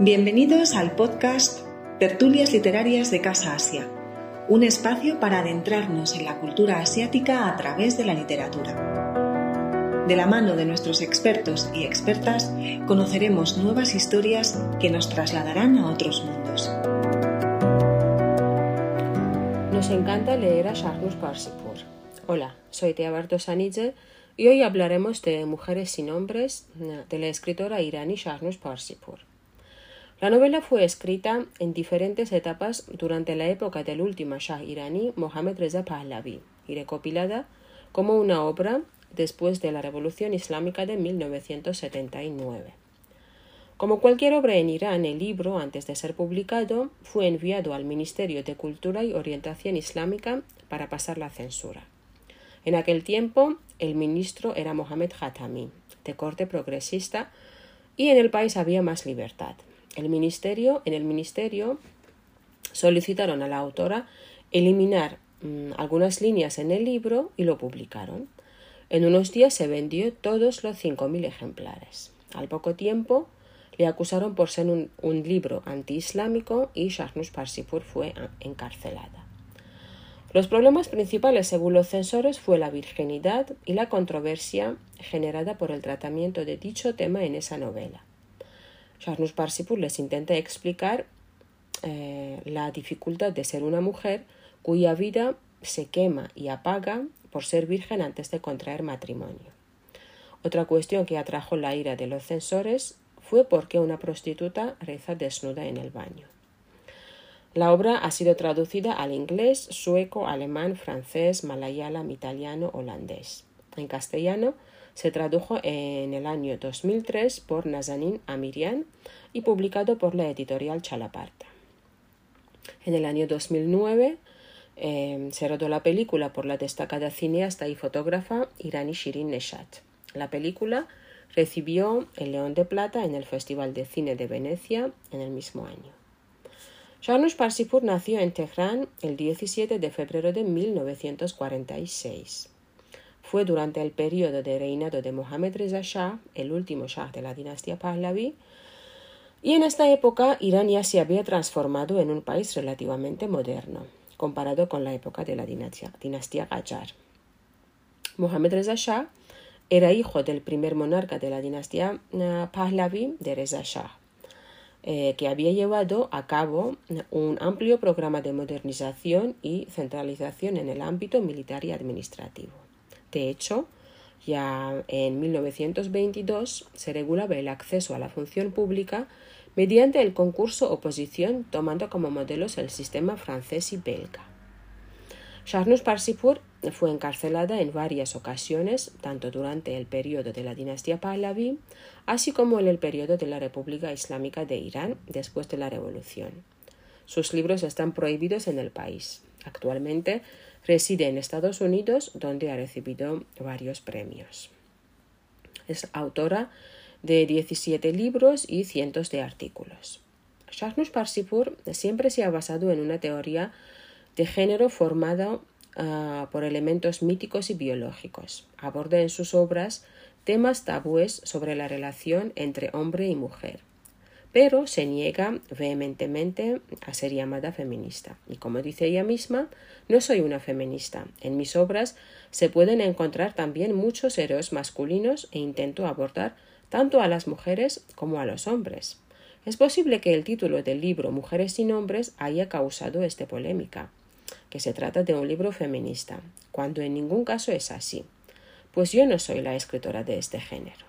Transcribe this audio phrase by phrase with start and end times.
[0.00, 1.66] Bienvenidos al podcast
[1.98, 3.88] Tertulias Literarias de Casa Asia,
[4.48, 10.04] un espacio para adentrarnos en la cultura asiática a través de la literatura.
[10.06, 12.54] De la mano de nuestros expertos y expertas,
[12.86, 16.70] conoceremos nuevas historias que nos trasladarán a otros mundos.
[19.72, 21.78] Nos encanta leer a Shahnus Parsipur.
[22.28, 23.94] Hola, soy Teaberto Sanidze
[24.36, 29.18] y hoy hablaremos de Mujeres sin hombres de la escritora iraní Shahnus Parsipur.
[30.20, 35.56] La novela fue escrita en diferentes etapas durante la época del último Shah iraní Mohammad
[35.56, 37.46] Reza Pahlavi y recopilada
[37.92, 38.80] como una obra
[39.14, 42.72] después de la Revolución Islámica de 1979.
[43.76, 48.42] Como cualquier obra en Irán, el libro, antes de ser publicado, fue enviado al Ministerio
[48.42, 51.84] de Cultura y Orientación Islámica para pasar la censura.
[52.64, 55.70] En aquel tiempo, el ministro era Mohamed Khatami,
[56.04, 57.30] de corte progresista,
[57.96, 59.54] y en el país había más libertad.
[59.98, 61.76] El ministerio, en el ministerio
[62.70, 64.06] solicitaron a la autora
[64.52, 68.28] eliminar mm, algunas líneas en el libro y lo publicaron.
[68.90, 72.12] En unos días se vendió todos los 5.000 ejemplares.
[72.32, 73.26] Al poco tiempo
[73.76, 74.88] le acusaron por ser un,
[75.24, 79.26] libro antiislámico y Shahnus Parsipur fue encarcelada.
[80.32, 85.82] Los problemas principales, según los censores, fue la virginidad y la controversia generada por el
[85.82, 88.04] tratamiento de dicho tema en esa novela.
[89.00, 91.06] Shahnus Parsipur les intenta explicar
[91.82, 94.24] eh, la dificultad de ser una mujer
[94.62, 99.52] cuya vida se quema y apaga por ser virgen antes de contraer matrimonio.
[100.42, 105.66] Otra cuestión que atrajo la ira de los censores fue porque una prostituta reza desnuda
[105.66, 106.26] en el baño.
[107.54, 113.44] La obra ha sido traducida al inglés, sueco, alemán, francés, malayalam, italiano, holandés.
[113.76, 114.54] En castellano
[114.98, 118.84] se tradujo en el año 2003 por Nazanin Amirian
[119.32, 121.46] y publicado por la editorial Chalaparta.
[122.84, 124.16] En el año 2009
[124.74, 129.68] em, se rodó la película por la destacada cineasta y fotógrafa Irani Shirin Neshat.
[130.14, 130.88] La película
[131.32, 135.66] recibió el León de Plata en el Festival de Cine de Venecia en el mismo
[135.66, 135.92] año.
[137.02, 142.57] Shanush Parsipur nació en Teherán el 17 de febrero de 1946.
[143.30, 147.34] Fue durante el periodo de reinado de Mohammad Reza Shah, el último Shah de la
[147.34, 148.34] dinastía Pahlavi,
[149.42, 153.80] y en esta época Irán ya se había transformado en un país relativamente moderno,
[154.16, 156.94] comparado con la época de la dinastía, dinastía Qajar.
[158.16, 159.10] Mohammad Reza Shah
[159.68, 163.98] era hijo del primer monarca de la dinastía eh, Pahlavi de Reza Shah,
[164.84, 166.76] eh, que había llevado a cabo
[167.10, 172.67] un amplio programa de modernización y centralización en el ámbito militar y administrativo.
[173.12, 173.66] De hecho,
[174.26, 179.08] ya en 1922 se regulaba el acceso a la función pública
[179.56, 184.24] mediante el concurso oposición tomando como modelos el sistema francés y belga.
[185.46, 186.42] Shahnus Parsipur
[186.72, 191.58] fue encarcelada en varias ocasiones, tanto durante el periodo de la dinastía Pahlavi,
[192.04, 196.32] así como en el periodo de la República Islámica de Irán después de la Revolución.
[197.06, 199.22] Sus libros están prohibidos en el país.
[199.44, 200.20] Actualmente
[200.68, 204.50] Reside en Estados Unidos, donde ha recibido varios premios.
[205.66, 206.50] Es autora
[207.02, 210.02] de 17 libros y cientos de artículos.
[210.50, 213.52] Shahnus Parsipur siempre se ha basado en una teoría
[214.14, 215.38] de género formada
[215.76, 218.46] ah, por elementos míticos y biológicos.
[218.58, 219.86] Aborda en sus obras
[220.24, 223.60] temas tabúes sobre la relación entre hombre y mujer,
[224.32, 228.18] pero se niega vehementemente a ser llamada feminista.
[228.28, 229.48] Y como dice ella misma,
[229.88, 231.06] no soy una feminista.
[231.20, 231.96] En mis obras
[232.30, 236.36] se pueden encontrar también muchos héroes masculinos e intento abordar
[236.68, 238.98] tanto a las mujeres como a los hombres.
[239.46, 243.90] Es posible que el título del libro Mujeres sin hombres haya causado esta polémica,
[244.50, 246.20] que se trata de un libro feminista,
[246.52, 248.04] cuando en ningún caso es así,
[248.72, 250.87] pues yo no soy la escritora de este género.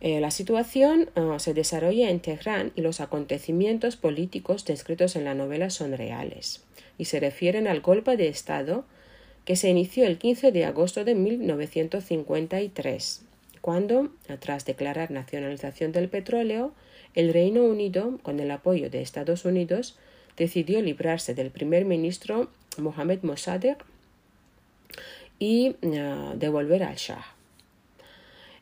[0.00, 5.34] Eh, la situación eh, se desarrolla en Teherán y los acontecimientos políticos descritos en la
[5.34, 6.64] novela son reales
[6.98, 8.84] y se refieren al golpe de Estado
[9.44, 13.22] que se inició el 15 de agosto de 1953,
[13.62, 14.10] cuando,
[14.40, 16.74] tras declarar nacionalización del petróleo,
[17.14, 19.96] el Reino Unido, con el apoyo de Estados Unidos,
[20.36, 23.78] decidió librarse del primer ministro Mohamed Mossadegh
[25.38, 27.37] y eh, devolver al Shah.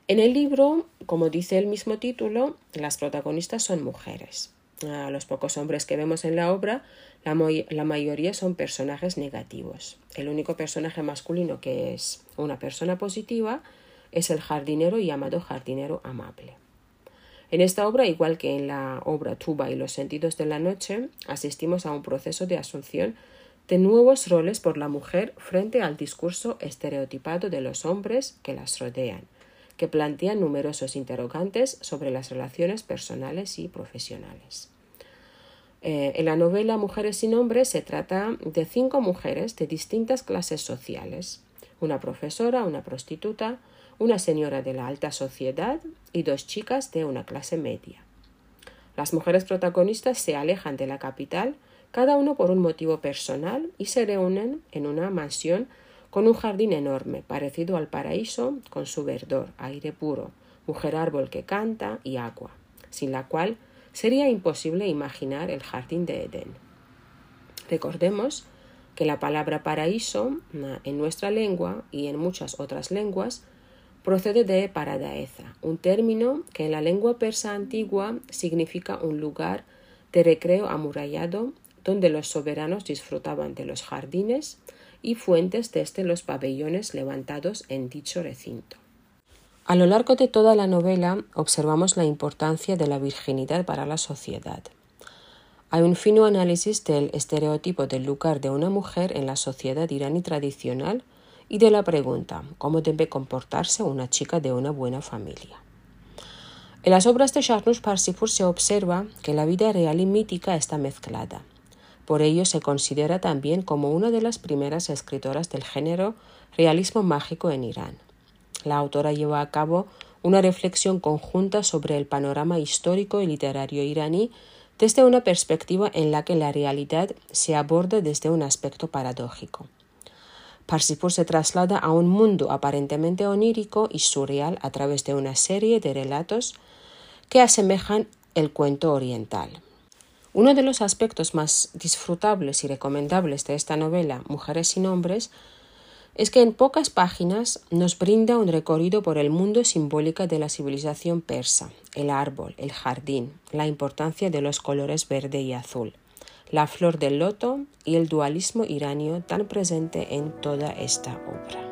[0.08, 4.52] En el libro, como dice el mismo título, las protagonistas son mujeres.
[4.88, 6.84] A los pocos hombres que vemos en la obra,
[7.24, 7.34] la,
[7.70, 9.96] la, mayoría son personajes negativos.
[10.14, 13.62] El único personaje masculino que es una persona positiva
[14.12, 16.54] es el jardinero llamado jardinero amable.
[17.50, 21.08] En esta obra, igual que en la obra Tuba y los sentidos de la noche,
[21.26, 23.16] asistimos a un proceso de asunción
[23.66, 28.78] de nuevos roles por la mujer frente al discurso estereotipado de los hombres que las
[28.78, 29.22] rodean,
[29.76, 34.70] que plantean numerosos interrogantes sobre las relaciones personales y profesionales.
[35.82, 40.62] Eh, en la novela Mujeres sin hombres se trata de cinco mujeres de distintas clases
[40.62, 41.42] sociales,
[41.80, 43.58] una profesora, una prostituta,
[43.98, 45.80] una señora de la alta sociedad
[46.12, 48.02] y dos chicas de una clase media.
[48.96, 51.54] Las mujeres protagonistas se alejan de la capital,
[51.90, 55.68] cada uno por un motivo personal, y se reúnen en una mansión
[56.16, 60.30] con un jardín enorme, parecido al paraíso, con su verdor, aire puro,
[60.66, 62.52] mujer árbol que canta y agua,
[62.88, 63.58] sin la cual
[63.92, 66.54] sería imposible imaginar el jardín de Edén.
[67.68, 68.46] Recordemos
[68.94, 70.38] que la palabra paraíso
[70.84, 73.44] en nuestra lengua y en muchas otras lenguas
[74.02, 79.64] procede de paradaeza, un término que en la lengua persa antigua significa un lugar
[80.14, 81.52] de recreo amurallado
[81.84, 84.58] donde los soberanos disfrutaban de los jardines
[85.06, 88.76] y fuentes desde los pabellones levantados en dicho recinto.
[89.64, 93.98] A lo largo de toda la novela observamos la importancia de la virginidad para la
[93.98, 94.64] sociedad.
[95.70, 100.22] Hay un fino análisis del estereotipo del lugar de una mujer en la sociedad iraní
[100.22, 101.04] tradicional
[101.48, 105.56] y de la pregunta ¿cómo debe comportarse una chica de una buena familia?
[106.82, 110.78] En las obras de Shahrnush Parsifur se observa que la vida real y mítica está
[110.78, 111.42] mezclada.
[112.06, 116.14] Por ello se considera también como una de las primeras escritoras del género
[116.56, 117.98] realismo mágico en Irán.
[118.64, 119.86] La autora lleva a cabo
[120.22, 124.30] una reflexión conjunta sobre el panorama histórico y literario iraní
[124.78, 129.66] desde una perspectiva en la que la realidad se aborda desde un aspecto paradójico.
[130.66, 135.80] Parsifur se traslada a un mundo aparentemente onírico y surreal a través de una serie
[135.80, 136.54] de relatos
[137.28, 139.48] que asemejan el cuento oriental.
[140.36, 145.30] Uno de los aspectos más disfrutables y recomendables de esta novela, Mujeres sin hombres,
[146.14, 150.50] es que en pocas páginas nos brinda un recorrido por el mundo simbólico de la
[150.50, 155.94] civilización persa, el árbol, el jardín, la importancia de los colores verde y azul
[156.50, 161.65] la flor del loto y el dualismo iranio tan presente en toda esta obra.